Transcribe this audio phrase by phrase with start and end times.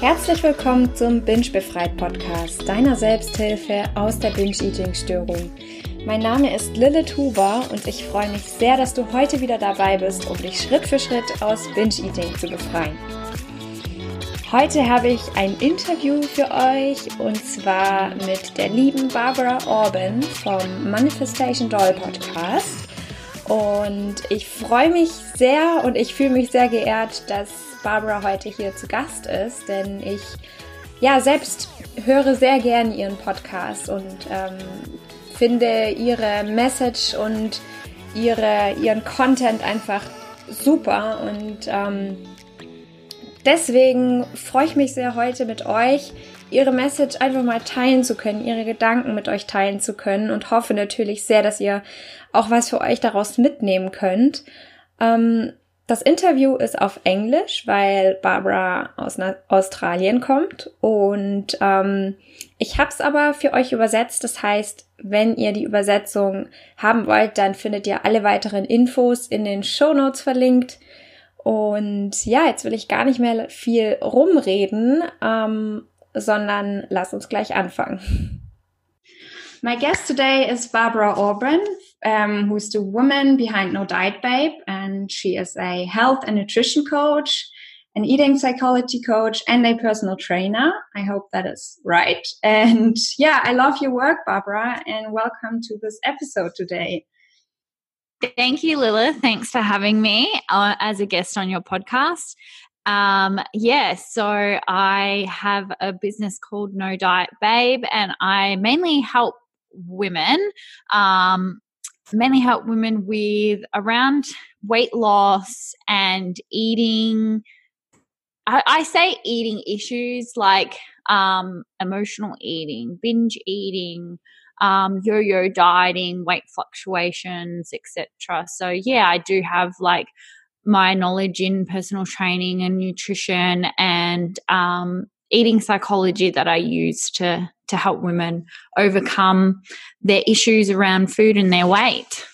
[0.00, 5.50] Herzlich willkommen zum Binge Befreit Podcast, deiner Selbsthilfe aus der Binge-Eating-Störung.
[6.04, 9.96] Mein Name ist Lilith Huber und ich freue mich sehr, dass du heute wieder dabei
[9.96, 12.96] bist, um dich Schritt für Schritt aus Binge-Eating zu befreien.
[14.58, 20.90] Heute habe ich ein Interview für euch und zwar mit der lieben Barbara Orban vom
[20.90, 22.88] Manifestation Doll Podcast.
[23.48, 27.50] Und ich freue mich sehr und ich fühle mich sehr geehrt, dass
[27.82, 30.22] Barbara heute hier zu Gast ist, denn ich
[31.00, 31.68] ja selbst
[32.06, 34.56] höre sehr gern ihren Podcast und ähm,
[35.34, 37.60] finde ihre Message und
[38.14, 40.00] ihre, ihren Content einfach
[40.48, 42.16] super und ähm,
[43.46, 46.12] deswegen freue ich mich sehr heute mit euch
[46.50, 50.50] ihre Message einfach mal teilen zu können, ihre Gedanken mit euch teilen zu können und
[50.50, 51.82] hoffe natürlich sehr, dass ihr
[52.32, 54.44] auch was für euch daraus mitnehmen könnt.
[55.00, 55.52] Ähm,
[55.86, 62.16] das Interview ist auf Englisch, weil Barbara aus Australien kommt und ähm,
[62.58, 64.24] ich habe es aber für euch übersetzt.
[64.24, 69.44] Das heißt, wenn ihr die Übersetzung haben wollt, dann findet ihr alle weiteren Infos in
[69.44, 70.78] den Show Notes verlinkt.
[71.46, 77.54] Und ja, jetzt will ich gar nicht mehr viel rumreden, ähm, sondern lass uns gleich
[77.54, 78.42] anfangen.
[79.62, 81.60] My guest today is Barbara Auburn
[82.04, 84.52] um, who's the woman behind No Diet Babe.
[84.66, 87.48] And she is a health and nutrition coach,
[87.94, 90.72] an eating psychology coach, and a personal trainer.
[90.96, 92.26] I hope that is right.
[92.42, 97.06] And yeah, I love your work, Barbara, and welcome to this episode today.
[98.36, 99.16] Thank you, Lilith.
[99.16, 102.34] Thanks for having me uh, as a guest on your podcast.
[102.86, 109.34] Um, yeah, so I have a business called No Diet Babe, and I mainly help
[109.86, 110.50] women
[110.92, 111.60] um,
[112.12, 114.24] mainly help women with around
[114.66, 117.42] weight loss and eating.
[118.46, 120.76] I, I say eating issues like
[121.08, 124.18] um, emotional eating, binge eating,
[124.60, 128.46] um, yo-yo dieting, weight fluctuations, etc.
[128.48, 130.08] So yeah, I do have like
[130.64, 137.50] my knowledge in personal training and nutrition and um, eating psychology that I use to
[137.68, 138.46] to help women
[138.78, 139.60] overcome
[140.00, 142.24] their issues around food and their weight.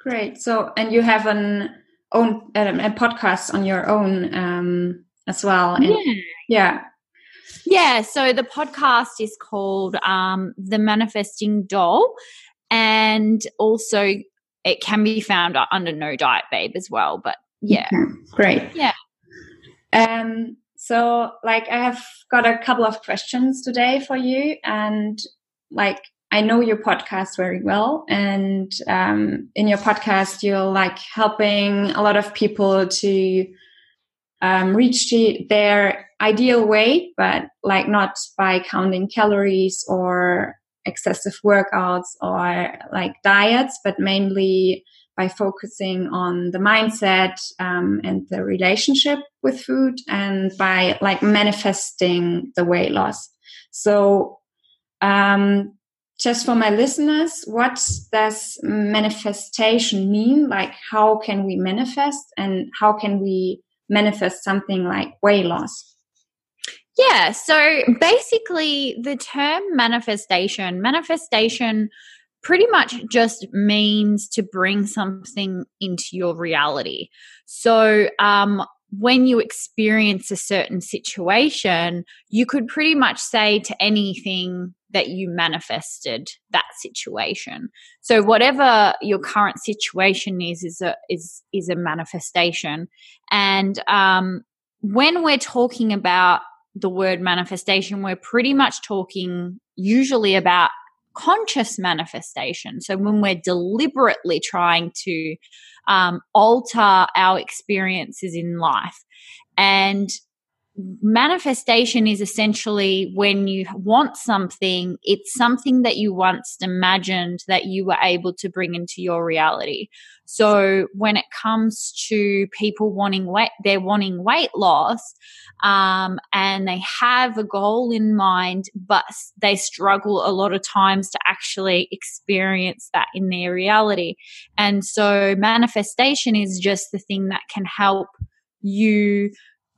[0.00, 0.38] Great.
[0.38, 1.70] So, and you have an
[2.12, 5.74] own um, a podcast on your own um, as well.
[5.74, 6.14] And, yeah.
[6.48, 6.80] Yeah.
[7.66, 8.02] Yeah.
[8.02, 12.14] So the podcast is called um, The Manifesting Doll,
[12.70, 14.14] and also
[14.64, 17.18] it can be found under No Diet Babe as well.
[17.18, 18.12] But yeah, okay.
[18.32, 18.74] great.
[18.74, 18.92] Yeah.
[19.92, 25.18] Um, so, like, I have got a couple of questions today for you, and
[25.70, 31.90] like, I know your podcast very well, and um, in your podcast, you're like helping
[31.92, 33.46] a lot of people to
[34.42, 40.54] um, reach the, their ideal way, but like not by counting calories or
[40.86, 44.84] excessive workouts or like diets, but mainly
[45.16, 52.52] by focusing on the mindset um, and the relationship with food and by like manifesting
[52.56, 53.30] the weight loss.
[53.70, 54.38] So,
[55.00, 55.76] um,
[56.18, 57.80] just for my listeners, what
[58.12, 60.48] does manifestation mean?
[60.48, 65.93] Like, how can we manifest and how can we manifest something like weight loss?
[66.96, 71.90] Yeah, so basically, the term manifestation, manifestation
[72.42, 77.08] pretty much just means to bring something into your reality.
[77.46, 78.64] So, um,
[78.98, 85.28] when you experience a certain situation, you could pretty much say to anything that you
[85.28, 87.68] manifested that situation.
[88.00, 92.88] So whatever your current situation is is a is is a manifestation.
[93.32, 94.44] And um,
[94.80, 96.42] when we're talking about
[96.74, 100.70] the word manifestation, we're pretty much talking usually about
[101.14, 102.80] conscious manifestation.
[102.80, 105.36] So when we're deliberately trying to
[105.86, 108.96] um, alter our experiences in life.
[109.56, 110.10] And
[110.76, 117.84] manifestation is essentially when you want something, it's something that you once imagined that you
[117.84, 119.88] were able to bring into your reality.
[120.24, 125.14] So when it comes to people wanting weight, they're wanting weight loss,
[125.62, 129.04] um, and they have a goal in mind, but
[129.40, 134.14] they struggle a lot of times to actually experience that in their reality.
[134.58, 138.08] And so manifestation is just the thing that can help
[138.62, 139.30] you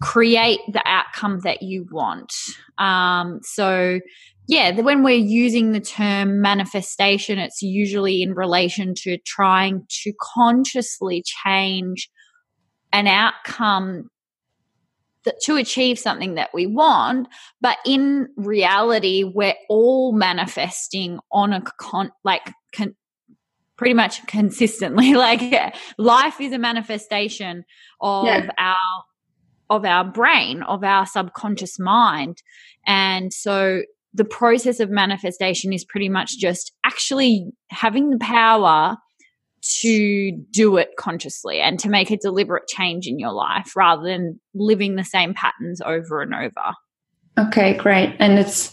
[0.02, 2.32] create the outcome that you want.
[2.78, 4.00] Um, so,
[4.48, 11.22] yeah, when we're using the term manifestation, it's usually in relation to trying to consciously
[11.24, 12.08] change
[12.92, 14.10] an outcome
[15.24, 17.28] that, to achieve something that we want.
[17.60, 22.94] But in reality, we're all manifesting on a con, like con,
[23.76, 25.14] pretty much consistently.
[25.14, 27.64] like life is a manifestation
[28.00, 28.48] of yeah.
[28.58, 28.76] our
[29.70, 32.42] of our brain, of our subconscious mind.
[32.86, 33.82] And so
[34.14, 38.96] the process of manifestation is pretty much just actually having the power
[39.80, 44.40] to do it consciously and to make a deliberate change in your life rather than
[44.54, 46.74] living the same patterns over and over.
[47.38, 48.14] Okay, great.
[48.18, 48.72] And it's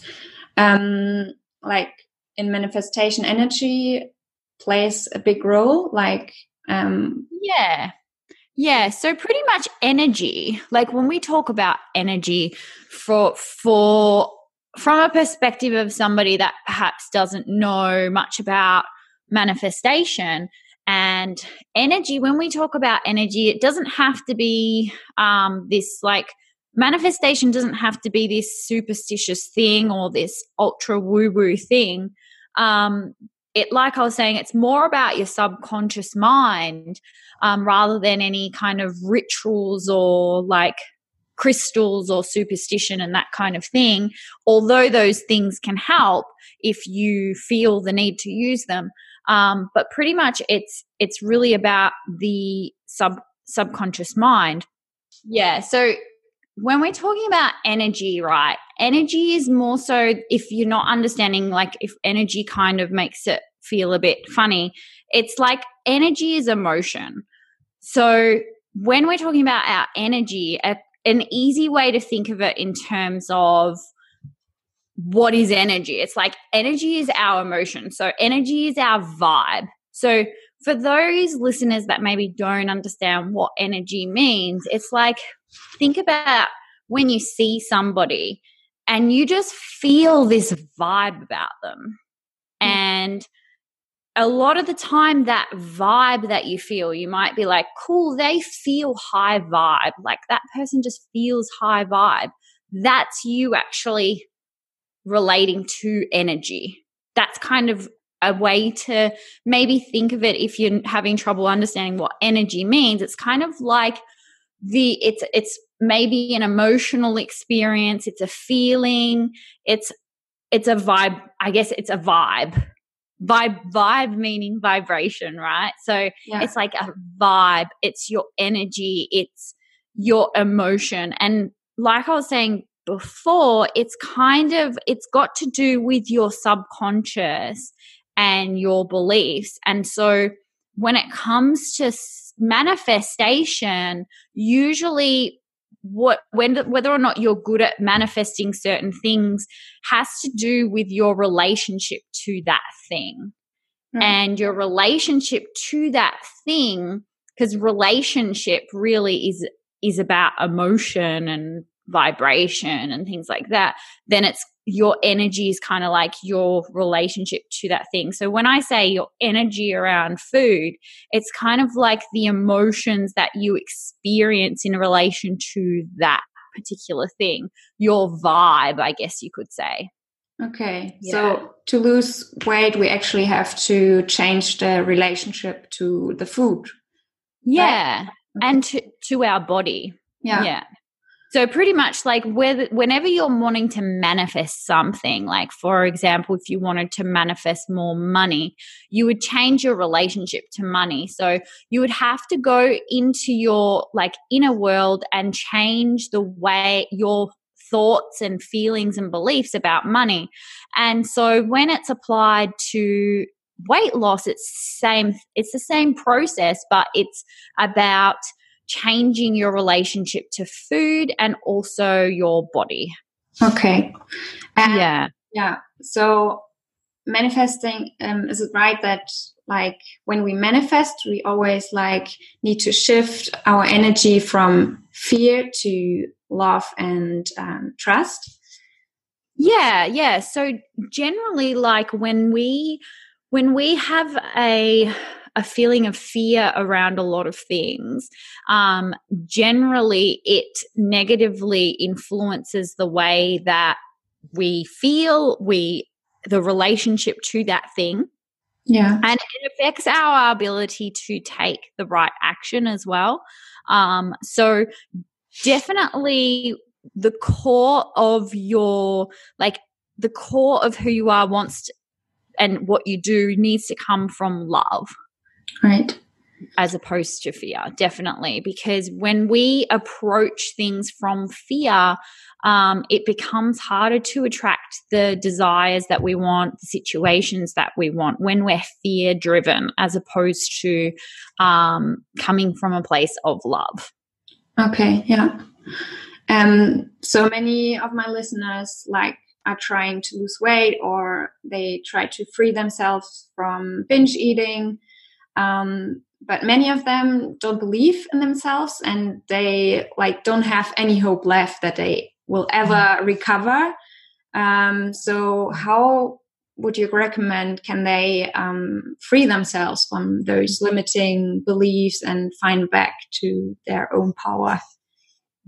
[0.56, 1.32] um
[1.62, 1.90] like
[2.36, 4.06] in manifestation energy
[4.60, 6.32] plays a big role like
[6.68, 7.90] um yeah
[8.56, 10.60] yeah, so pretty much energy.
[10.70, 12.54] Like when we talk about energy
[12.88, 14.30] for for
[14.78, 18.84] from a perspective of somebody that perhaps doesn't know much about
[19.30, 20.48] manifestation
[20.86, 26.32] and energy when we talk about energy it doesn't have to be um, this like
[26.74, 32.10] manifestation doesn't have to be this superstitious thing or this ultra woo woo thing
[32.56, 33.14] um,
[33.54, 37.00] it like i was saying it's more about your subconscious mind
[37.42, 40.76] um, rather than any kind of rituals or like
[41.36, 44.10] crystals or superstition and that kind of thing.
[44.46, 46.26] Although those things can help
[46.60, 48.90] if you feel the need to use them.
[49.28, 54.66] Um, but pretty much it's it's really about the sub subconscious mind.
[55.24, 55.94] Yeah so
[56.56, 58.56] when we're talking about energy, right?
[58.78, 63.40] Energy is more so if you're not understanding, like if energy kind of makes it
[63.62, 64.72] feel a bit funny,
[65.10, 67.22] it's like energy is emotion.
[67.80, 68.40] So
[68.74, 72.72] when we're talking about our energy, a, an easy way to think of it in
[72.72, 73.78] terms of
[74.96, 75.94] what is energy?
[75.94, 77.90] It's like energy is our emotion.
[77.90, 79.66] So energy is our vibe.
[79.90, 80.24] So
[80.62, 85.18] for those listeners that maybe don't understand what energy means, it's like
[85.78, 86.48] think about
[86.88, 88.40] when you see somebody
[88.86, 91.98] and you just feel this vibe about them.
[92.62, 92.66] Mm.
[92.66, 93.28] And
[94.16, 98.16] a lot of the time, that vibe that you feel, you might be like, cool,
[98.16, 99.92] they feel high vibe.
[100.02, 102.30] Like that person just feels high vibe.
[102.70, 104.26] That's you actually
[105.04, 106.84] relating to energy.
[107.16, 107.88] That's kind of
[108.22, 109.12] a way to
[109.44, 113.02] maybe think of it if you're having trouble understanding what energy means.
[113.02, 113.98] It's kind of like
[114.64, 119.32] the it's it's maybe an emotional experience, it's a feeling,
[119.64, 119.92] it's
[120.50, 122.66] it's a vibe, I guess it's a vibe.
[123.22, 125.72] Vibe vibe meaning vibration, right?
[125.84, 126.42] So yeah.
[126.42, 126.88] it's like a
[127.18, 129.54] vibe, it's your energy, it's
[129.94, 131.14] your emotion.
[131.14, 136.30] And like I was saying before, it's kind of it's got to do with your
[136.30, 137.72] subconscious
[138.16, 139.58] and your beliefs.
[139.66, 140.30] And so
[140.76, 141.92] when it comes to
[142.38, 145.40] manifestation, usually
[145.82, 149.46] what when whether or not you're good at manifesting certain things
[149.90, 153.32] has to do with your relationship to that thing.
[153.94, 154.02] Mm.
[154.02, 157.02] And your relationship to that thing
[157.36, 159.46] because relationship really is
[159.82, 165.84] is about emotion and vibration and things like that, then it's your energy is kind
[165.84, 168.12] of like your relationship to that thing.
[168.12, 170.74] So when I say your energy around food,
[171.10, 176.22] it's kind of like the emotions that you experience in relation to that
[176.56, 177.48] particular thing,
[177.78, 179.90] your vibe, I guess you could say.
[180.42, 180.98] Okay.
[181.00, 181.12] Yeah.
[181.12, 186.66] So to lose weight, we actually have to change the relationship to the food.
[187.42, 187.98] Yeah.
[187.98, 188.08] Right?
[188.36, 188.48] Okay.
[188.48, 189.94] And to, to our body.
[190.22, 190.42] Yeah.
[190.42, 190.62] Yeah.
[191.34, 196.48] So pretty much like whether whenever you're wanting to manifest something, like for example, if
[196.48, 198.54] you wanted to manifest more money,
[198.88, 201.08] you would change your relationship to money.
[201.08, 206.86] So you would have to go into your like inner world and change the way
[206.92, 207.30] your
[207.68, 210.30] thoughts and feelings and beliefs about money.
[210.76, 213.26] And so when it's applied to
[213.68, 217.24] weight loss, it's same it's the same process, but it's
[217.58, 218.18] about
[218.66, 222.92] changing your relationship to food and also your body.
[223.42, 223.94] Okay.
[224.56, 225.08] Um, yeah.
[225.32, 225.56] Yeah.
[225.82, 226.40] So
[227.06, 229.10] manifesting, um, is it right that
[229.46, 232.08] like when we manifest, we always like
[232.42, 238.40] need to shift our energy from fear to love and um, trust?
[239.36, 240.20] Yeah, yeah.
[240.20, 240.52] So
[240.90, 242.80] generally, like when we
[243.30, 244.94] when we have a
[245.36, 248.08] a feeling of fear around a lot of things,
[248.48, 248.94] um,
[249.26, 253.76] generally it negatively influences the way that
[254.32, 255.88] we feel, we
[256.26, 258.08] the relationship to that thing.
[258.64, 258.98] Yeah.
[259.02, 263.22] And it affects our ability to take the right action as well.
[263.68, 264.64] Um, so
[265.42, 266.54] definitely
[266.94, 269.58] the core of your like
[269.98, 271.74] the core of who you are wants to,
[272.38, 274.88] and what you do needs to come from love.
[275.62, 275.98] Right.
[276.58, 278.40] As opposed to fear, definitely.
[278.40, 281.96] Because when we approach things from fear,
[282.44, 287.88] um, it becomes harder to attract the desires that we want, the situations that we
[287.88, 290.92] want when we're fear driven, as opposed to
[291.40, 293.92] um, coming from a place of love.
[294.60, 295.40] Okay, yeah.
[296.28, 302.06] Um, so many of my listeners like are trying to lose weight or they try
[302.06, 304.78] to free themselves from binge eating.
[305.36, 310.98] Um, but many of them don't believe in themselves and they like don't have any
[310.98, 313.74] hope left that they will ever recover.
[314.32, 316.20] Um, so how
[316.56, 322.94] would you recommend can they um, free themselves from those limiting beliefs and find back
[323.20, 324.60] to their own power?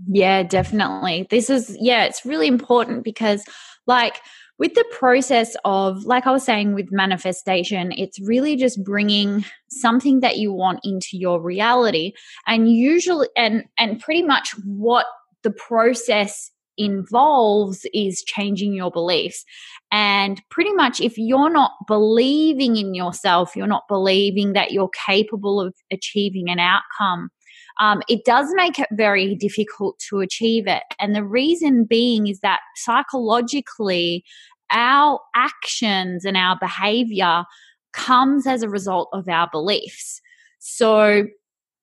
[0.07, 1.27] Yeah, definitely.
[1.29, 3.43] This is, yeah, it's really important because,
[3.87, 4.21] like,
[4.59, 10.21] with the process of, like I was saying with manifestation, it's really just bringing something
[10.21, 12.13] that you want into your reality.
[12.47, 15.05] And usually, and, and pretty much what
[15.43, 19.43] the process involves is changing your beliefs.
[19.91, 25.61] And pretty much, if you're not believing in yourself, you're not believing that you're capable
[25.61, 27.29] of achieving an outcome,
[27.79, 30.83] um, it does make it very difficult to achieve it.
[30.99, 34.23] And the reason being is that psychologically,
[34.71, 37.45] our actions and our behavior
[37.93, 40.21] comes as a result of our beliefs.
[40.59, 41.25] So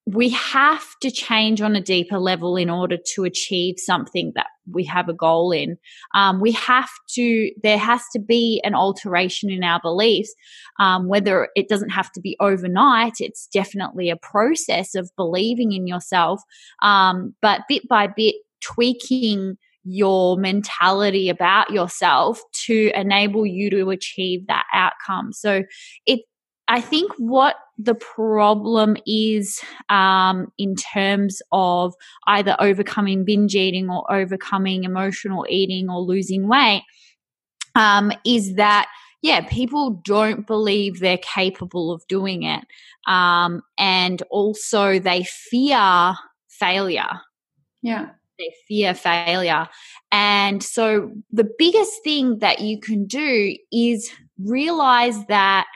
[0.06, 4.84] we have to change on a deeper level in order to achieve something that we
[4.84, 5.78] have a goal in.
[6.14, 10.34] Um, we have to, there has to be an alteration in our beliefs.
[10.78, 15.86] Um, whether it doesn't have to be overnight, it's definitely a process of believing in
[15.86, 16.42] yourself.
[16.82, 24.46] Um, but bit by bit, tweaking your mentality about yourself to enable you to achieve
[24.46, 25.32] that outcome.
[25.32, 25.62] So
[26.06, 26.20] it,
[26.68, 31.94] I think what the problem is um, in terms of
[32.26, 36.82] either overcoming binge eating or overcoming emotional eating or losing weight
[37.74, 38.88] um, is that
[39.22, 42.64] yeah people don't believe they're capable of doing it.
[43.06, 46.14] Um, and also they fear
[46.48, 47.20] failure.
[47.82, 48.10] Yeah.
[48.38, 49.68] They fear failure.
[50.10, 55.66] And so the biggest thing that you can do is realize that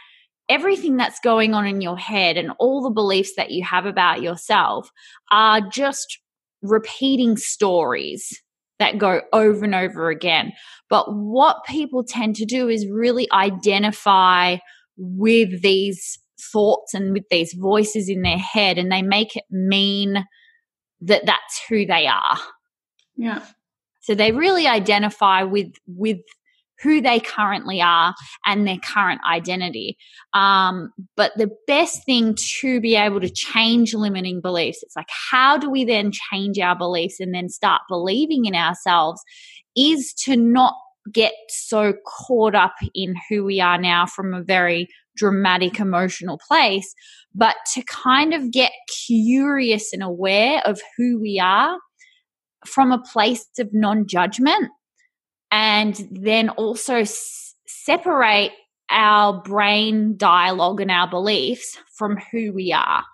[0.48, 4.22] everything that's going on in your head and all the beliefs that you have about
[4.22, 4.90] yourself
[5.30, 6.18] are just
[6.62, 8.42] repeating stories
[8.78, 10.52] that go over and over again.
[10.88, 14.58] But what people tend to do is really identify
[14.96, 16.18] with these
[16.52, 20.24] thoughts and with these voices in their head and they make it mean
[21.00, 22.38] that that's who they are.
[23.16, 23.44] Yeah.
[24.00, 26.18] So they really identify with with
[26.82, 28.14] who they currently are
[28.46, 29.96] and their current identity.
[30.32, 35.58] Um, but the best thing to be able to change limiting beliefs, it's like, how
[35.58, 39.20] do we then change our beliefs and then start believing in ourselves
[39.76, 40.74] is to not
[41.12, 46.94] get so caught up in who we are now from a very dramatic emotional place,
[47.34, 48.72] but to kind of get
[49.06, 51.78] curious and aware of who we are
[52.66, 54.68] from a place of non judgment
[55.50, 58.52] and then also s- separate
[58.90, 63.04] our brain dialogue and our beliefs from who we are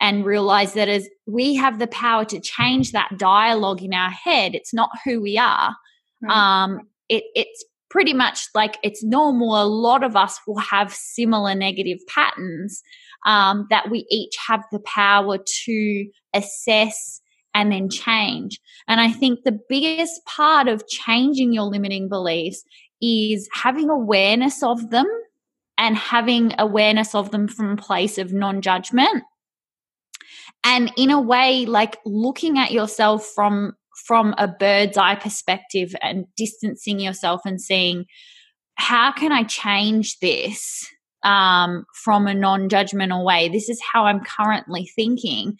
[0.00, 4.54] and realize that as we have the power to change that dialogue in our head
[4.54, 5.74] it's not who we are
[6.22, 6.64] right.
[6.64, 11.54] um it, it's pretty much like it's normal a lot of us will have similar
[11.54, 12.82] negative patterns
[13.26, 17.20] um, that we each have the power to assess
[17.58, 18.60] and then change.
[18.86, 22.62] And I think the biggest part of changing your limiting beliefs
[23.02, 25.06] is having awareness of them
[25.76, 29.24] and having awareness of them from a place of non judgment.
[30.62, 33.74] And in a way, like looking at yourself from
[34.06, 38.06] from a bird's eye perspective and distancing yourself and seeing
[38.76, 40.86] how can I change this
[41.24, 43.48] um, from a non judgmental way?
[43.48, 45.58] This is how I'm currently thinking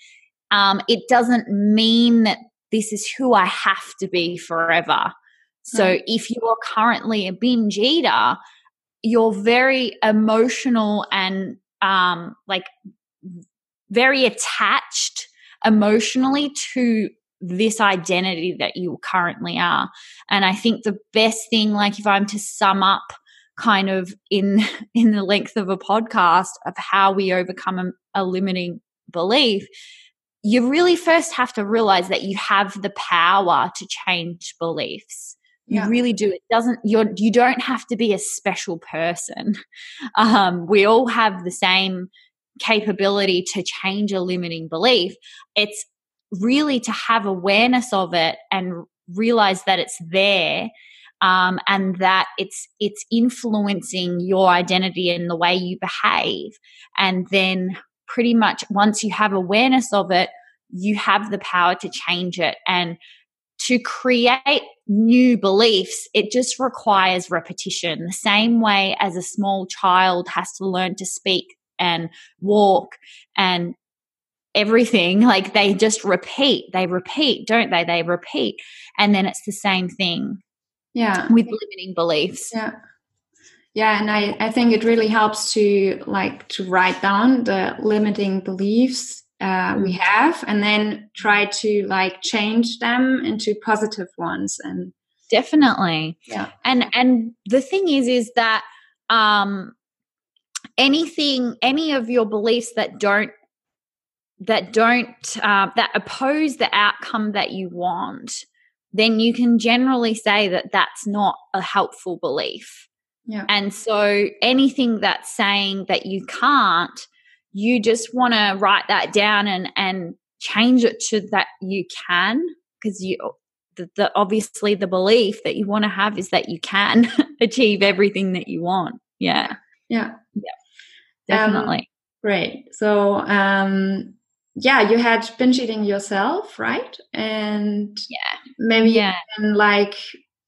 [0.51, 2.39] um, it doesn't mean that
[2.73, 5.13] this is who I have to be forever.
[5.63, 8.37] So if you are currently a binge eater,
[9.03, 12.65] you're very emotional and um, like
[13.91, 15.29] very attached
[15.65, 19.91] emotionally to this identity that you currently are.
[20.31, 23.05] And I think the best thing, like if I'm to sum up
[23.59, 24.63] kind of in
[24.95, 29.67] in the length of a podcast of how we overcome a, a limiting belief,
[30.43, 35.37] you really first have to realize that you have the power to change beliefs.
[35.67, 35.89] You yeah.
[35.89, 36.31] really do.
[36.31, 36.79] It doesn't.
[36.83, 37.11] You're.
[37.17, 39.55] You don't have to be a special person.
[40.17, 42.09] Um, we all have the same
[42.59, 45.15] capability to change a limiting belief.
[45.55, 45.85] It's
[46.33, 50.71] really to have awareness of it and realize that it's there
[51.21, 56.53] um, and that it's it's influencing your identity and the way you behave
[56.97, 57.77] and then
[58.09, 60.31] pretty much once you have awareness of it
[60.71, 62.57] you have the power to change it.
[62.67, 62.97] And
[63.61, 68.07] to create new beliefs it just requires repetition.
[68.07, 72.09] The same way as a small child has to learn to speak and
[72.41, 72.97] walk
[73.37, 73.75] and
[74.55, 77.85] everything like they just repeat they repeat don't they?
[77.85, 78.57] They repeat.
[78.97, 80.39] And then it's the same thing
[80.95, 81.31] yeah.
[81.33, 82.51] with limiting beliefs.
[82.55, 82.73] Yeah
[83.75, 88.41] yeah and i i think it really helps to like to write down the limiting
[88.41, 89.99] beliefs uh, we mm.
[89.99, 94.93] have and then try to like change them into positive ones and
[95.31, 96.19] definitely.
[96.27, 96.51] Yeah.
[96.65, 98.65] And and the thing is is that
[99.11, 99.75] um
[100.77, 103.31] anything any of your beliefs that don't
[104.41, 108.45] that don't uh, that oppose the outcome that you want
[108.93, 112.89] then you can generally say that that's not a helpful belief
[113.29, 113.45] yeah.
[113.49, 117.07] and so anything that's saying that you can't
[117.53, 122.43] you just want to write that down and and change it to that you can
[122.81, 123.17] because you
[123.77, 127.81] the, the, obviously the belief that you want to have is that you can achieve
[127.83, 128.97] everything that you want.
[129.21, 129.55] Yeah.
[129.89, 130.15] Yeah.
[130.35, 130.43] Yeah.
[131.29, 131.79] Definitely.
[131.79, 131.85] um,
[132.23, 132.67] great.
[132.73, 134.15] So um
[134.61, 136.97] yeah, you had binge eating yourself, right?
[137.13, 139.11] And yeah, maybe yeah.
[139.11, 139.95] you can like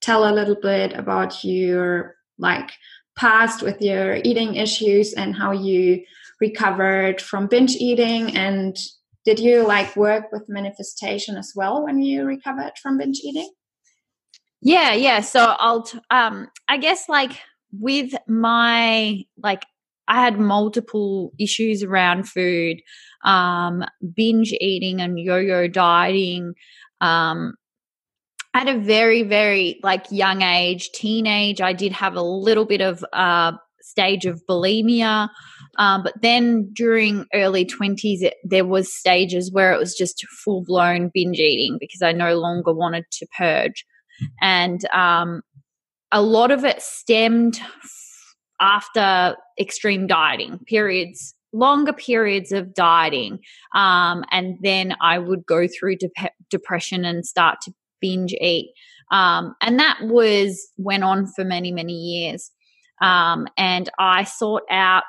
[0.01, 2.71] tell a little bit about your like
[3.17, 6.03] past with your eating issues and how you
[6.41, 8.37] recovered from binge eating?
[8.37, 8.77] And
[9.25, 13.51] did you like work with manifestation as well when you recovered from binge eating?
[14.63, 15.21] Yeah yeah.
[15.21, 17.33] So i'll t- um i guess like
[17.73, 19.65] with my like
[20.09, 22.81] i had multiple issues around food
[23.25, 26.55] um, binge eating and yo-yo dieting
[27.01, 27.55] um,
[28.55, 33.05] at a very very like young age teenage i did have a little bit of
[33.13, 35.29] uh, stage of bulimia
[35.79, 40.63] um, but then during early 20s it, there was stages where it was just full
[40.65, 43.85] blown binge eating because i no longer wanted to purge
[44.41, 45.43] and um,
[46.13, 47.61] a lot of it stemmed
[48.61, 53.41] after extreme dieting periods longer periods of dieting.
[53.75, 58.73] Um, and then I would go through de- depression and start to binge eat.
[59.11, 62.51] Um, and that was went on for many, many years.
[63.01, 65.05] Um, and I sought out.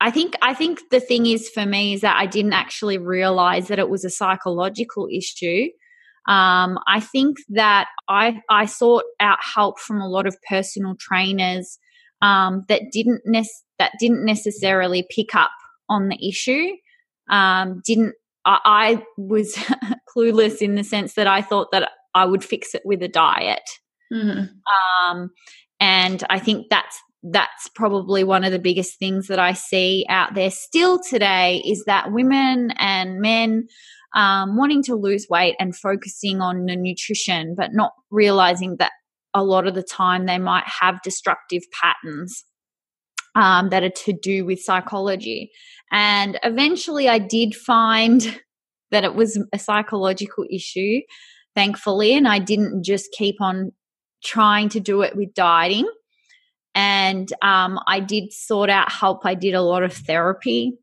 [0.00, 3.68] I think I think the thing is for me is that I didn't actually realize
[3.68, 5.68] that it was a psychological issue.
[6.26, 11.78] Um, I think that I I sought out help from a lot of personal trainers
[12.22, 13.44] um, that didn't ne-
[13.78, 15.50] that didn't necessarily pick up
[15.88, 16.70] on the issue.
[17.30, 19.56] Um, didn't I, I was
[20.14, 23.62] clueless in the sense that I thought that I would fix it with a diet.
[24.12, 25.10] Mm-hmm.
[25.10, 25.30] Um,
[25.80, 30.34] and I think that's that's probably one of the biggest things that I see out
[30.34, 33.66] there still today is that women and men
[34.14, 38.92] um, wanting to lose weight and focusing on the nutrition, but not realizing that
[39.32, 42.44] a lot of the time they might have destructive patterns
[43.34, 45.50] um, that are to do with psychology.
[45.90, 48.40] And eventually I did find
[48.94, 51.00] that it was a psychological issue,
[51.56, 53.72] thankfully, and I didn't just keep on
[54.24, 55.88] trying to do it with dieting.
[56.76, 59.26] And um, I did sort out help.
[59.26, 60.78] I did a lot of therapy.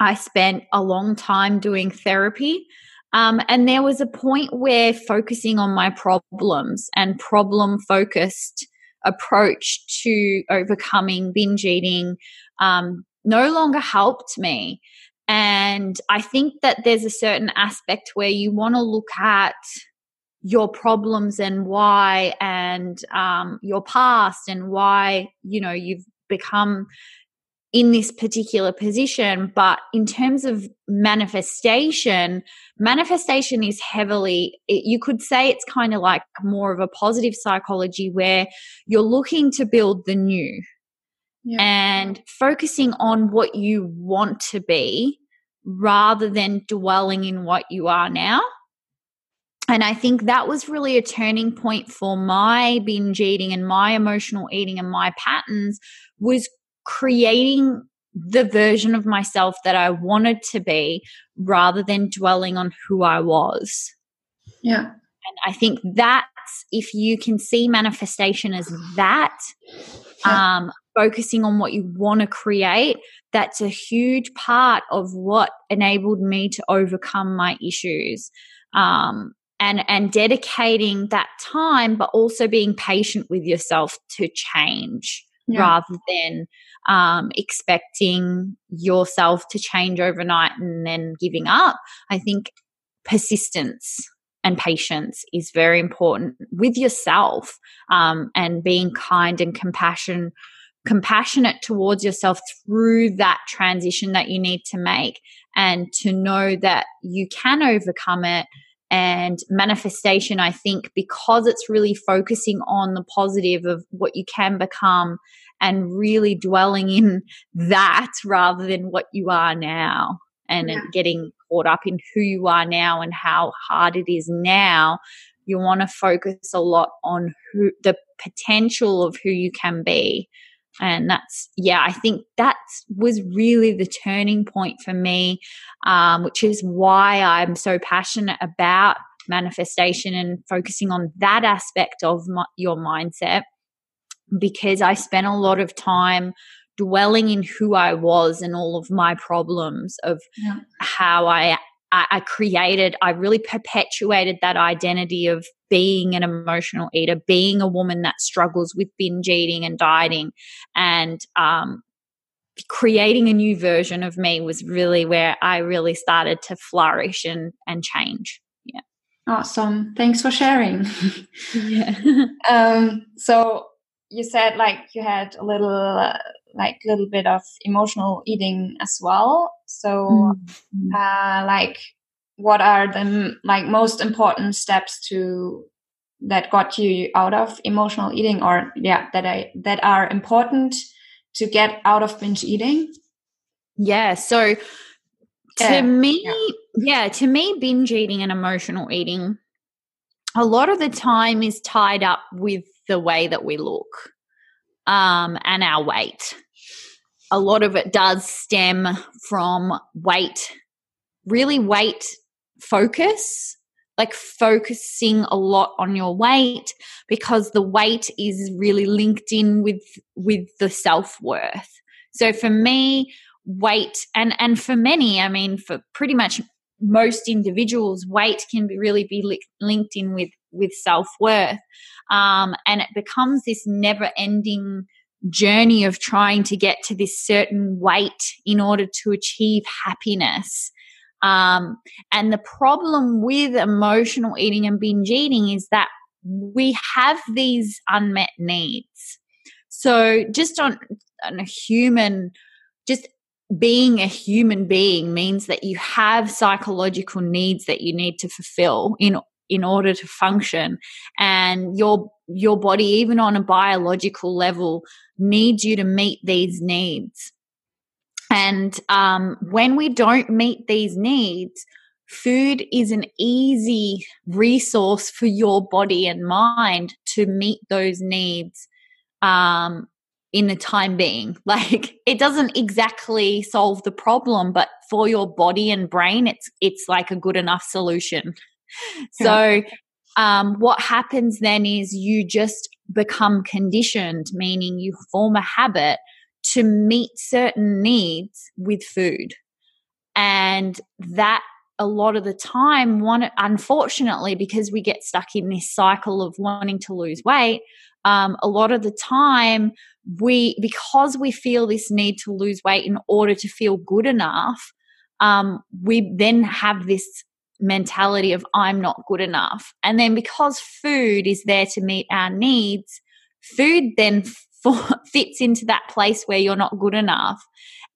[0.00, 2.66] I spent a long time doing therapy.
[3.12, 8.66] Um, and there was a point where focusing on my problems and problem focused
[9.04, 12.16] approach to overcoming binge eating
[12.58, 14.80] um, no longer helped me.
[15.32, 19.54] And I think that there's a certain aspect where you want to look at
[20.42, 26.86] your problems and why, and um, your past, and why you know you've become
[27.72, 29.50] in this particular position.
[29.54, 32.42] But in terms of manifestation,
[32.78, 37.32] manifestation is heavily, it, you could say it's kind of like more of a positive
[37.34, 38.48] psychology where
[38.86, 40.62] you're looking to build the new.
[41.42, 41.60] Yeah.
[41.60, 45.18] And focusing on what you want to be
[45.64, 48.42] rather than dwelling in what you are now.
[49.68, 53.92] And I think that was really a turning point for my binge eating and my
[53.92, 55.78] emotional eating and my patterns
[56.18, 56.48] was
[56.84, 57.82] creating
[58.14, 61.02] the version of myself that I wanted to be
[61.38, 63.90] rather than dwelling on who I was.
[64.62, 64.80] Yeah.
[64.80, 66.26] And I think that's
[66.72, 69.38] if you can see manifestation as that,
[70.26, 70.56] yeah.
[70.56, 72.96] um, focusing on what you want to create,
[73.32, 78.30] that's a huge part of what enabled me to overcome my issues.
[78.74, 85.60] Um, and, and dedicating that time, but also being patient with yourself to change yeah.
[85.60, 86.46] rather than
[86.88, 91.76] um, expecting yourself to change overnight and then giving up.
[92.10, 92.50] I think
[93.04, 94.00] persistence
[94.44, 97.58] and patience is very important with yourself
[97.90, 100.32] um, and being kind and compassion
[100.86, 105.20] compassionate towards yourself through that transition that you need to make
[105.54, 108.46] and to know that you can overcome it
[108.90, 114.58] and manifestation i think because it's really focusing on the positive of what you can
[114.58, 115.18] become
[115.60, 117.22] and really dwelling in
[117.54, 120.18] that rather than what you are now
[120.48, 120.80] and yeah.
[120.92, 124.98] getting caught up in who you are now and how hard it is now
[125.46, 130.28] you want to focus a lot on who the potential of who you can be
[130.80, 132.56] and that's yeah i think that
[132.96, 135.38] was really the turning point for me
[135.86, 138.96] um, which is why i'm so passionate about
[139.28, 143.42] manifestation and focusing on that aspect of my, your mindset
[144.38, 146.32] because i spent a lot of time
[146.78, 150.60] dwelling in who I was and all of my problems of yeah.
[150.80, 151.58] how I
[151.92, 158.02] I created, I really perpetuated that identity of being an emotional eater, being a woman
[158.02, 160.32] that struggles with binge eating and dieting,
[160.74, 161.82] and um,
[162.68, 167.52] creating a new version of me was really where I really started to flourish and
[167.66, 168.40] and change.
[168.64, 168.80] Yeah.
[169.26, 169.94] Awesome.
[169.96, 170.86] Thanks for sharing.
[171.54, 171.94] yeah.
[172.48, 173.66] um, so
[174.10, 176.18] you said like you had a little uh,
[176.54, 179.52] like little bit of emotional eating as well.
[179.80, 180.94] So, mm-hmm.
[180.94, 181.78] uh, like,
[182.36, 185.64] what are the like most important steps to
[186.20, 190.74] that got you out of emotional eating, or yeah, that I that are important
[191.34, 192.92] to get out of binge eating?
[193.76, 194.14] Yeah.
[194.14, 194.54] So,
[195.56, 197.04] to uh, me, yeah.
[197.04, 199.38] yeah, to me, binge eating and emotional eating,
[200.34, 204.10] a lot of the time is tied up with the way that we look
[204.86, 206.34] um, and our weight.
[207.32, 208.86] A lot of it does stem
[209.28, 210.52] from weight,
[211.26, 212.04] really weight
[212.60, 213.56] focus,
[213.96, 216.74] like focusing a lot on your weight
[217.08, 219.82] because the weight is really linked in with
[220.14, 221.70] with the self-worth.
[222.12, 223.12] So for me,
[223.46, 226.40] weight and and for many, I mean for pretty much
[226.80, 231.58] most individuals, weight can be really be li- linked in with with self worth.
[232.10, 234.84] Um, and it becomes this never ending
[235.30, 240.70] journey of trying to get to this certain weight in order to achieve happiness.
[241.22, 241.76] Um,
[242.12, 245.88] and the problem with emotional eating and binge eating is that
[246.24, 249.18] we have these unmet needs.
[249.68, 250.78] So, just on,
[251.24, 252.32] on a human,
[252.86, 253.08] just
[253.58, 258.96] being a human being means that you have psychological needs that you need to fulfill
[258.98, 260.78] in in order to function
[261.18, 264.82] and your your body even on a biological level
[265.18, 267.32] needs you to meet these needs
[268.30, 271.66] and um, when we don't meet these needs
[272.12, 278.68] food is an easy resource for your body and mind to meet those needs
[279.22, 279.88] um,
[280.32, 281.36] in the time being.
[281.46, 286.84] Like it doesn't exactly solve the problem, but for your body and brain, it's it's
[286.88, 288.34] like a good enough solution.
[289.12, 289.62] So
[290.16, 295.98] um, what happens then is you just become conditioned, meaning you form a habit
[296.52, 299.34] to meet certain needs with food.
[300.14, 301.42] And that
[301.78, 306.34] a lot of the time, one unfortunately, because we get stuck in this cycle of
[306.38, 307.62] wanting to lose weight,
[308.04, 309.72] um, a lot of the time
[310.20, 314.72] we because we feel this need to lose weight in order to feel good enough,
[315.20, 317.24] um, we then have this
[317.62, 319.72] mentality of I'm not good enough.
[319.82, 323.00] And then because food is there to meet our needs,
[323.56, 324.24] food then
[324.66, 327.42] f- fits into that place where you're not good enough.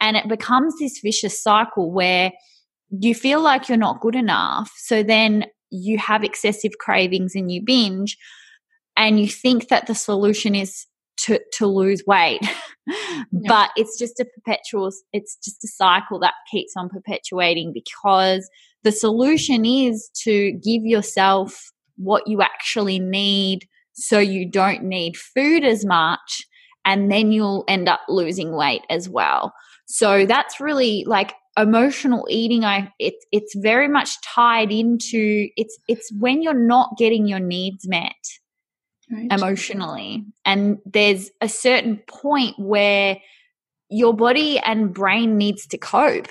[0.00, 2.32] And it becomes this vicious cycle where
[2.90, 4.70] you feel like you're not good enough.
[4.76, 8.16] So then you have excessive cravings and you binge
[8.96, 10.86] and you think that the solution is
[11.18, 12.40] to to lose weight.
[12.86, 13.22] yeah.
[13.46, 18.48] But it's just a perpetual it's just a cycle that keeps on perpetuating because
[18.86, 25.64] the solution is to give yourself what you actually need so you don't need food
[25.64, 26.46] as much
[26.84, 29.52] and then you'll end up losing weight as well.
[29.86, 36.08] So that's really like emotional eating I it's it's very much tied into it's it's
[36.16, 38.12] when you're not getting your needs met
[39.10, 39.32] right.
[39.32, 43.16] emotionally and there's a certain point where
[43.88, 46.28] your body and brain needs to cope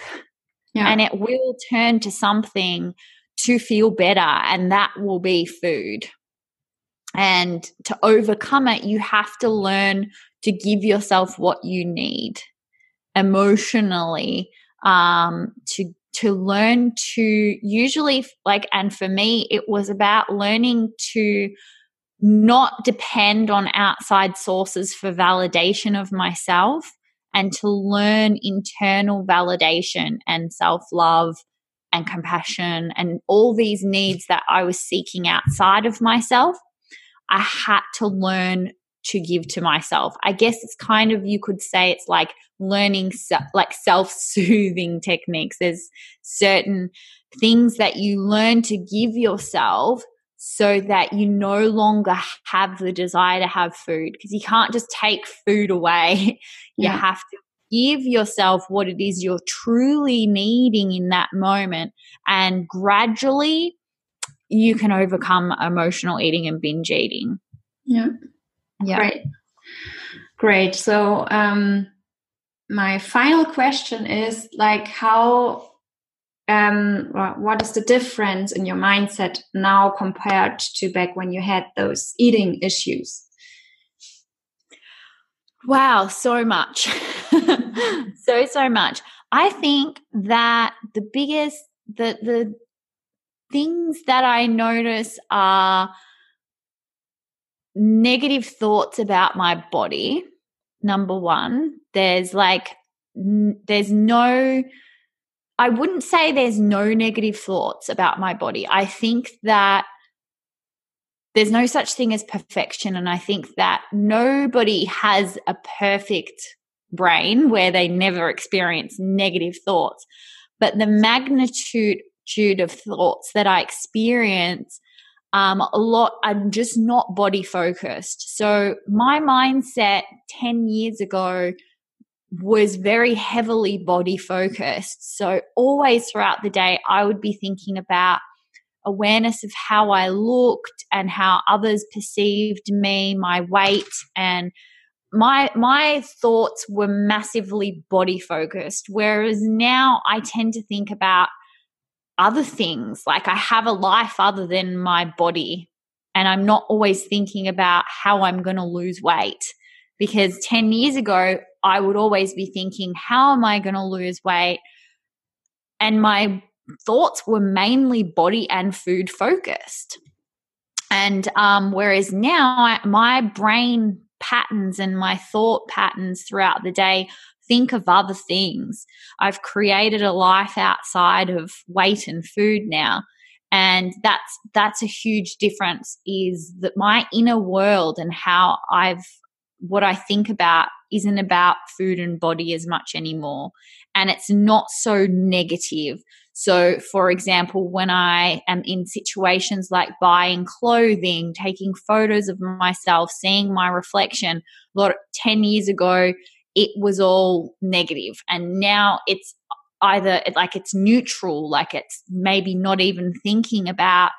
[0.76, 0.90] yeah.
[0.90, 2.94] and it will turn to something
[3.38, 6.06] to feel better and that will be food
[7.16, 10.10] and to overcome it you have to learn
[10.44, 12.40] to give yourself what you need
[13.16, 14.50] emotionally
[14.84, 21.50] um, to to learn to usually like and for me it was about learning to
[22.22, 26.90] not depend on outside sources for validation of myself
[27.36, 31.36] and to learn internal validation and self-love
[31.94, 36.58] and compassion and all these needs that I was seeking outside of myself
[37.30, 38.72] I had to learn
[39.06, 40.16] to give to myself.
[40.24, 45.02] I guess it's kind of, you could say it's like learning se- like self soothing
[45.02, 45.58] techniques.
[45.60, 45.90] There's
[46.22, 46.90] certain
[47.40, 50.04] things that you learn to give yourself
[50.48, 54.88] so that you no longer have the desire to have food because you can't just
[54.92, 56.14] take food away.
[56.78, 56.96] you yeah.
[56.96, 57.38] have to
[57.72, 61.92] give yourself what it is you're truly needing in that moment
[62.28, 63.76] and gradually
[64.48, 67.40] you can overcome emotional eating and binge eating.
[67.84, 68.10] Yeah.
[68.84, 68.98] Yeah.
[68.98, 69.24] Great.
[70.38, 70.76] Great.
[70.76, 71.88] So, um,
[72.70, 75.72] my final question is like, how,
[76.48, 81.66] um, what is the difference in your mindset now compared to back when you had
[81.76, 83.24] those eating issues?
[85.68, 86.88] Wow, so much.
[88.24, 89.02] so, so much.
[89.32, 92.54] I think that the biggest, the, the
[93.52, 95.90] things that I notice are
[97.74, 100.24] negative thoughts about my body.
[100.84, 102.76] Number one, there's like,
[103.16, 104.64] there's no,
[105.58, 108.68] I wouldn't say there's no negative thoughts about my body.
[108.70, 109.86] I think that
[111.34, 112.96] there's no such thing as perfection.
[112.96, 116.42] And I think that nobody has a perfect
[116.92, 120.06] brain where they never experience negative thoughts.
[120.60, 122.00] But the magnitude
[122.60, 124.80] of thoughts that I experience
[125.36, 131.52] um, a lot i'm just not body focused so my mindset 10 years ago
[132.32, 138.20] was very heavily body focused so always throughout the day i would be thinking about
[138.86, 143.84] awareness of how i looked and how others perceived me my weight
[144.16, 144.52] and
[145.14, 151.30] my my thoughts were massively body focused whereas now i tend to think about
[152.18, 153.04] other things.
[153.06, 155.70] Like I have a life other than my body.
[156.14, 159.44] And I'm not always thinking about how I'm going to lose weight.
[160.00, 164.24] Because 10 years ago, I would always be thinking, how am I going to lose
[164.24, 164.60] weight?
[165.80, 166.42] And my
[166.86, 170.00] thoughts were mainly body and food focused.
[170.92, 177.10] And um, whereas now I, my brain patterns and my thought patterns throughout the day
[177.48, 178.86] think of other things.
[179.20, 183.04] I've created a life outside of weight and food now.
[183.52, 189.06] And that's that's a huge difference is that my inner world and how I've
[189.68, 193.52] what I think about isn't about food and body as much anymore.
[193.94, 196.00] And it's not so negative.
[196.34, 203.10] So, for example, when I am in situations like buying clothing, taking photos of myself,
[203.12, 206.14] seeing my reflection, a lot of, 10 years ago,
[206.56, 209.36] it was all negative and now it's
[209.82, 214.12] either like it's neutral like it's maybe not even thinking about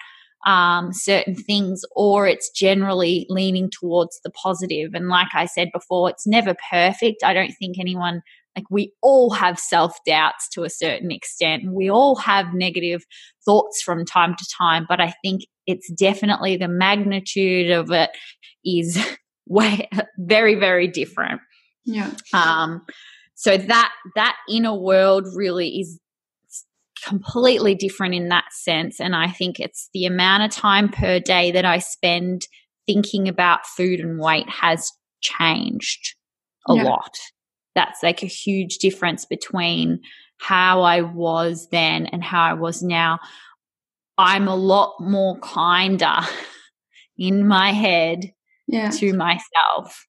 [0.45, 4.95] um, certain things or it's generally leaning towards the positive.
[4.95, 8.23] and like i said before it's never perfect i don't think anyone
[8.57, 13.05] like we all have self doubts to a certain extent we all have negative
[13.45, 18.11] thoughts from time to time but i think it's definitely the magnitude of it
[18.65, 19.05] is
[19.47, 21.41] way very very different
[21.87, 22.11] yeah.
[22.35, 22.85] Um,
[23.35, 26.01] so that that inner world really is
[27.05, 29.01] completely different in that sense.
[29.01, 32.47] And I think it's the amount of time per day that I spend
[32.87, 36.15] thinking about food and weight has changed
[36.69, 36.85] a yeah.
[36.85, 37.17] lot.
[37.75, 40.01] That's like a huge difference between
[40.39, 43.19] how I was then and how I was now.
[44.19, 46.21] I'm a lot more kinder
[47.19, 48.33] in my head
[48.67, 48.91] yeah.
[48.91, 50.07] to myself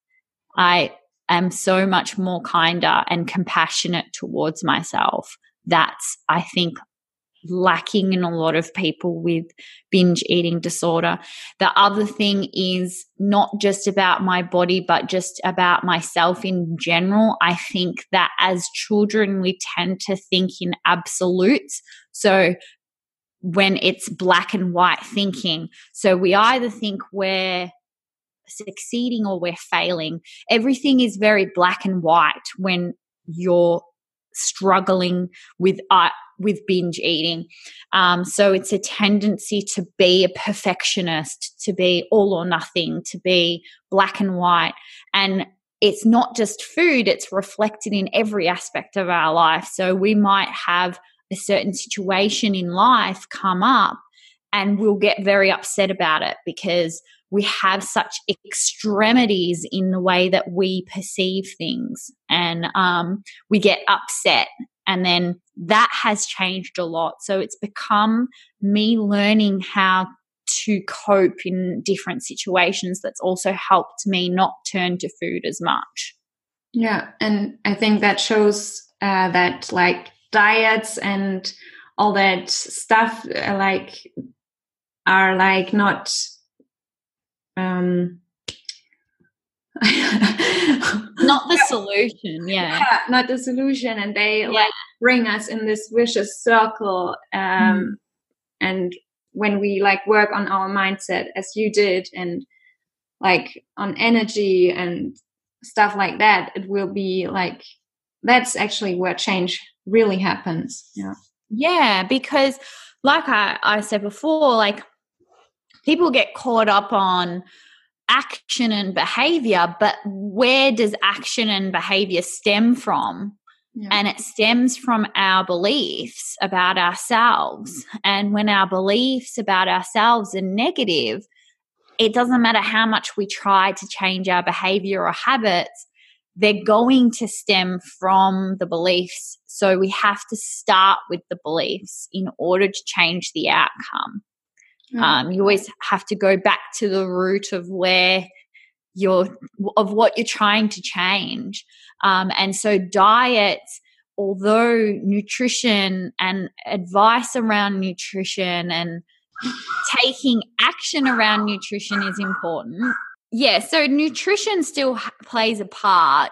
[0.57, 0.95] I
[1.29, 5.37] am so much more kinder and compassionate towards myself.
[5.67, 6.77] That's, I think,
[7.49, 9.45] lacking in a lot of people with
[9.91, 11.19] binge eating disorder.
[11.59, 17.37] The other thing is not just about my body, but just about myself in general.
[17.41, 21.81] I think that as children, we tend to think in absolutes.
[22.11, 22.55] So
[23.41, 27.69] when it's black and white thinking, so we either think we're
[28.47, 30.21] succeeding or we're failing.
[30.49, 32.93] Everything is very black and white when
[33.27, 33.81] you're
[34.37, 37.45] struggling with uh, with binge eating.
[37.93, 43.19] Um, so it's a tendency to be a perfectionist, to be all or nothing, to
[43.19, 44.73] be black and white.
[45.13, 45.47] And
[45.81, 49.69] it's not just food, it's reflected in every aspect of our life.
[49.71, 50.99] So we might have
[51.31, 53.99] a certain situation in life come up
[54.53, 60.29] and we'll get very upset about it because we have such extremities in the way
[60.29, 62.09] that we perceive things.
[62.29, 64.47] And um, we get upset.
[64.85, 67.15] And then that has changed a lot.
[67.21, 68.27] So it's become
[68.61, 70.07] me learning how
[70.63, 76.15] to cope in different situations that's also helped me not turn to food as much.
[76.73, 77.09] Yeah.
[77.19, 81.51] And i think that shows uh, that like diets and
[81.97, 84.11] all that stuff uh, like
[85.05, 86.13] are like not
[87.57, 88.19] um
[91.19, 92.79] not the solution yeah.
[92.79, 92.99] yeah.
[93.09, 94.49] not the solution and they yeah.
[94.49, 97.91] like bring us in this vicious circle um mm.
[98.61, 98.93] and
[99.33, 102.43] when we like work on our mindset as you did and
[103.19, 105.15] like on energy and
[105.63, 107.63] stuff like that it will be like
[108.23, 111.13] that's actually where change really happens yeah
[111.49, 112.59] yeah because
[113.03, 114.83] like i i said before like
[115.87, 117.41] people get caught up on
[118.09, 123.37] action and behavior, but where does action and behavior stem from?
[123.73, 123.87] Yeah.
[123.91, 127.71] And it stems from our beliefs about ourselves.
[127.71, 127.99] Mm.
[128.03, 131.25] And when our beliefs about ourselves are negative,
[131.97, 135.87] it doesn't matter how much we try to change our behavior or habits,
[136.35, 139.39] they're going to stem from the beliefs.
[139.45, 144.21] So we have to start with the beliefs in order to change the outcome.
[144.93, 145.01] Mm.
[145.01, 148.25] Um, you always have to go back to the root of where
[148.93, 149.27] you're,
[149.75, 151.65] of what you're trying to change.
[152.03, 153.61] Um, and so diet,
[154.17, 159.03] although nutrition and advice around nutrition and
[160.01, 162.95] taking action around nutrition is important.
[163.31, 166.31] Yeah, so nutrition still plays a part.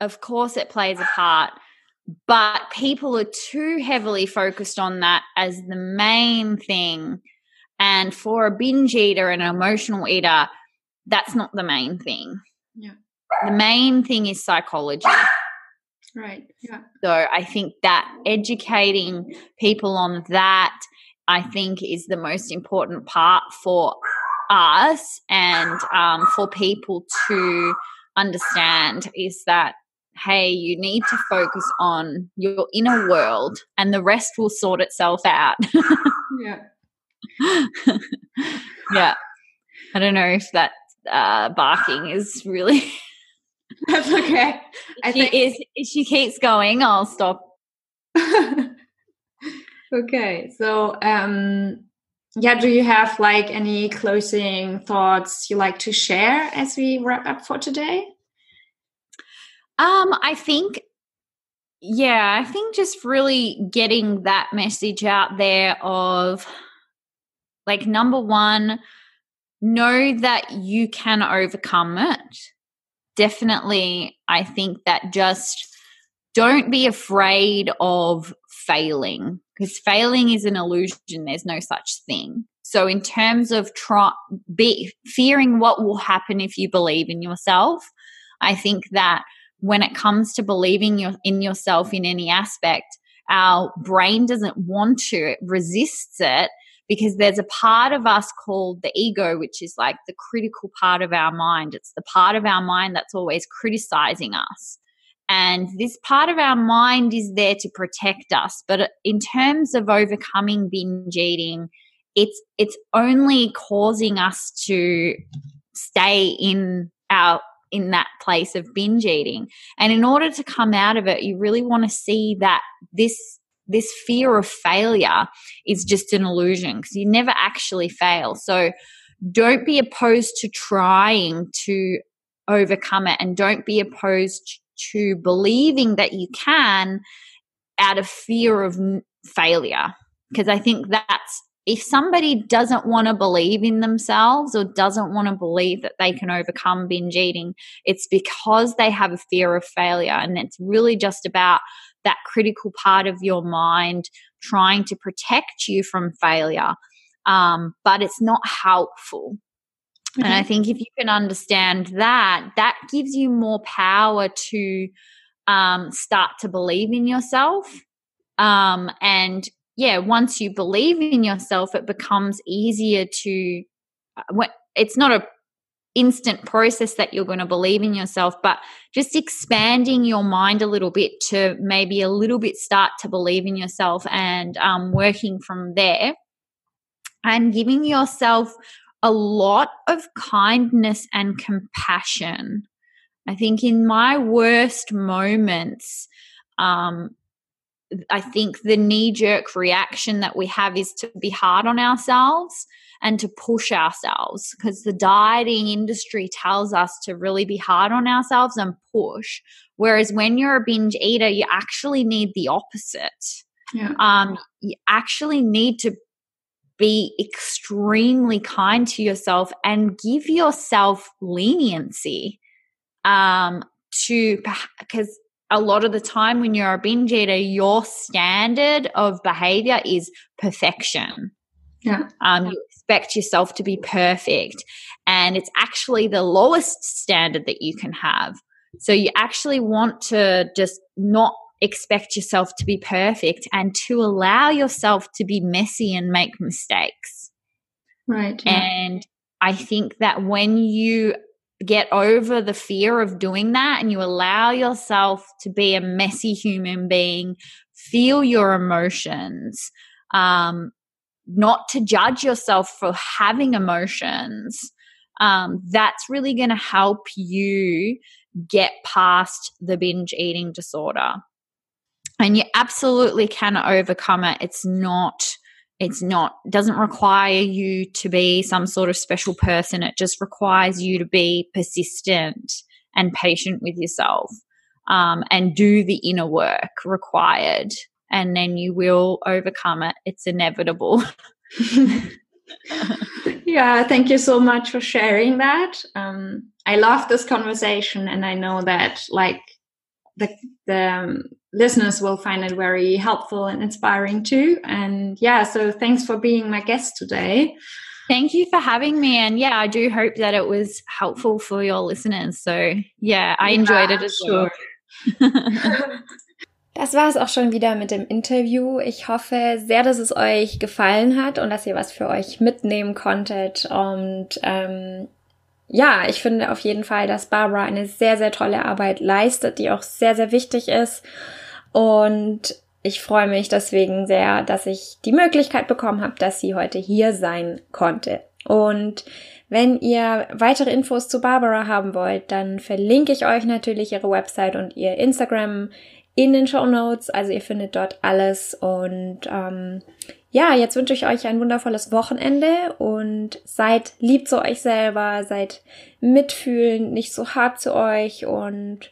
[0.00, 1.52] Of course, it plays a part,
[2.26, 7.20] but people are too heavily focused on that as the main thing
[7.82, 10.46] and for a binge eater and an emotional eater,
[11.06, 12.40] that's not the main thing.
[12.76, 12.92] Yeah.
[13.44, 15.08] The main thing is psychology.
[16.14, 16.46] Right.
[16.62, 16.82] Yeah.
[17.02, 20.78] So I think that educating people on that,
[21.26, 23.96] I think, is the most important part for
[24.48, 27.74] us and um, for people to
[28.16, 29.74] understand is that
[30.24, 35.22] hey, you need to focus on your inner world and the rest will sort itself
[35.24, 35.56] out.
[36.44, 36.58] yeah.
[38.94, 39.14] yeah.
[39.94, 40.72] I don't know if that
[41.10, 42.82] uh, barking is really.
[43.88, 44.60] That's okay.
[45.04, 45.34] If she, think...
[45.34, 47.42] is, if she keeps going, I'll stop.
[49.92, 50.52] okay.
[50.56, 51.84] So, um,
[52.36, 57.26] yeah, do you have like any closing thoughts you like to share as we wrap
[57.26, 58.06] up for today?
[59.78, 60.80] Um, I think
[61.84, 66.46] yeah, I think just really getting that message out there of
[67.66, 68.80] like, number one,
[69.60, 72.38] know that you can overcome it.
[73.16, 75.68] Definitely, I think that just
[76.34, 81.24] don't be afraid of failing because failing is an illusion.
[81.24, 82.44] There's no such thing.
[82.62, 84.12] So, in terms of try,
[84.54, 87.84] be fearing what will happen if you believe in yourself,
[88.40, 89.24] I think that
[89.60, 92.98] when it comes to believing your, in yourself in any aspect,
[93.30, 96.50] our brain doesn't want to, it resists it
[96.88, 101.02] because there's a part of us called the ego, which is like the critical part
[101.02, 101.74] of our mind.
[101.74, 104.78] It's the part of our mind that's always criticizing us.
[105.28, 108.62] And this part of our mind is there to protect us.
[108.68, 111.68] But in terms of overcoming binge eating,
[112.14, 115.14] it's it's only causing us to
[115.74, 117.40] stay in our
[117.70, 119.48] in that place of binge eating.
[119.78, 122.60] And in order to come out of it, you really want to see that
[122.92, 123.38] this
[123.72, 125.26] this fear of failure
[125.66, 128.34] is just an illusion because you never actually fail.
[128.34, 128.72] So
[129.30, 131.98] don't be opposed to trying to
[132.48, 134.60] overcome it and don't be opposed
[134.92, 137.00] to believing that you can
[137.78, 138.76] out of fear of
[139.24, 139.94] failure
[140.30, 145.28] because i think that's if somebody doesn't want to believe in themselves or doesn't want
[145.28, 147.54] to believe that they can overcome binge eating,
[147.84, 150.10] it's because they have a fear of failure.
[150.12, 151.60] And it's really just about
[152.04, 154.10] that critical part of your mind
[154.42, 156.74] trying to protect you from failure.
[157.26, 159.36] Um, but it's not helpful.
[160.12, 160.24] Mm-hmm.
[160.24, 164.88] And I think if you can understand that, that gives you more power to
[165.46, 167.72] um, start to believe in yourself
[168.38, 173.62] um, and yeah, once you believe in yourself, it becomes easier to.
[174.16, 175.26] Uh, it's not a
[175.94, 178.58] instant process that you're going to believe in yourself, but
[178.94, 183.46] just expanding your mind a little bit to maybe a little bit start to believe
[183.46, 186.14] in yourself and um, working from there
[187.24, 188.54] and giving yourself
[189.02, 192.62] a lot of kindness and compassion.
[193.28, 196.08] I think in my worst moments,
[196.58, 197.10] um,
[198.10, 202.66] I think the knee jerk reaction that we have is to be hard on ourselves
[203.02, 208.06] and to push ourselves because the dieting industry tells us to really be hard on
[208.06, 209.40] ourselves and push.
[209.76, 213.10] Whereas when you're a binge eater, you actually need the opposite.
[213.74, 213.92] Yeah.
[213.98, 215.96] Um, you actually need to
[216.78, 222.40] be extremely kind to yourself and give yourself leniency
[223.04, 223.64] um,
[224.06, 224.40] to
[224.78, 225.18] because
[225.50, 230.10] a lot of the time when you're a binge eater, your standard of behavior is
[230.38, 231.30] perfection.
[231.82, 232.08] Yeah.
[232.20, 234.64] Um, you expect yourself to be perfect.
[235.06, 238.34] And it's actually the lowest standard that you can have.
[238.78, 244.50] So you actually want to just not expect yourself to be perfect and to allow
[244.50, 247.30] yourself to be messy and make mistakes.
[248.08, 248.42] Right.
[248.44, 248.60] Yeah.
[248.60, 249.06] And
[249.40, 251.14] I think that when you
[251.64, 256.32] get over the fear of doing that and you allow yourself to be a messy
[256.32, 257.36] human being,
[257.74, 259.70] feel your emotions,
[260.12, 260.72] um,
[261.36, 264.72] not to judge yourself for having emotions,
[265.20, 267.98] um, that's really going to help you
[268.48, 271.14] get past the binge eating disorder.
[272.18, 274.38] And you absolutely can overcome it.
[274.40, 275.36] It's not
[275.80, 279.82] it's not doesn't require you to be some sort of special person.
[279.82, 282.52] It just requires you to be persistent
[282.94, 284.30] and patient with yourself
[284.88, 287.72] um, and do the inner work required.
[288.12, 289.94] And then you will overcome it.
[290.04, 291.02] It's inevitable.
[293.46, 295.82] yeah, thank you so much for sharing that.
[295.94, 299.40] Um, I love this conversation, and I know that like
[300.16, 300.28] the
[300.66, 304.58] the um, listeners will find it very helpful and inspiring too.
[304.64, 307.56] And yeah, so thanks for being my guest today.
[308.08, 309.16] Thank you for having me.
[309.16, 312.40] And yeah, I do hope that it was helpful for your listeners.
[312.40, 314.50] So yeah, I enjoyed it as sure.
[315.20, 315.30] well.
[316.74, 318.80] Das war es auch schon wieder mit dem Interview.
[318.80, 322.94] Ich hoffe sehr, dass es euch gefallen hat und dass ihr was für euch mitnehmen
[322.94, 323.66] konntet.
[323.66, 325.08] Und ähm,
[325.68, 329.70] ja, ich finde auf jeden Fall, dass Barbara eine sehr, sehr tolle Arbeit leistet, die
[329.70, 331.02] auch sehr, sehr wichtig ist.
[331.72, 336.78] Und ich freue mich deswegen sehr, dass ich die Möglichkeit bekommen habe, dass sie heute
[336.78, 338.20] hier sein konnte.
[338.44, 339.04] Und
[339.48, 344.56] wenn ihr weitere Infos zu Barbara haben wollt, dann verlinke ich euch natürlich ihre Website
[344.56, 345.68] und ihr Instagram
[346.14, 347.10] in den Show Notes.
[347.10, 348.54] Also ihr findet dort alles.
[348.54, 349.82] Und ähm,
[350.30, 355.62] ja, jetzt wünsche ich euch ein wundervolles Wochenende und seid lieb zu euch selber, seid
[356.00, 358.90] mitfühlend, nicht so hart zu euch und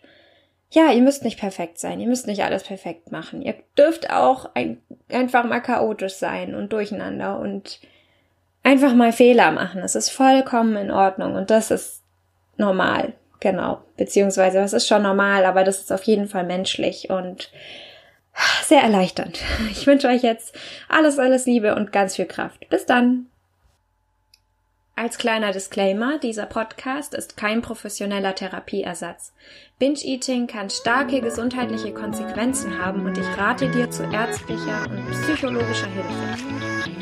[0.72, 3.42] ja, ihr müsst nicht perfekt sein, ihr müsst nicht alles perfekt machen.
[3.42, 7.80] Ihr dürft auch ein, einfach mal chaotisch sein und durcheinander und
[8.62, 9.80] einfach mal Fehler machen.
[9.80, 12.02] Es ist vollkommen in Ordnung und das ist
[12.56, 13.82] normal, genau.
[13.96, 17.50] Beziehungsweise, das ist schon normal, aber das ist auf jeden Fall menschlich und
[18.64, 19.40] sehr erleichternd.
[19.70, 20.54] Ich wünsche euch jetzt
[20.88, 22.68] alles, alles Liebe und ganz viel Kraft.
[22.68, 23.26] Bis dann!
[24.96, 29.32] Als kleiner Disclaimer, dieser Podcast ist kein professioneller Therapieersatz.
[29.78, 36.99] Binge-Eating kann starke gesundheitliche Konsequenzen haben und ich rate dir zu ärztlicher und psychologischer Hilfe.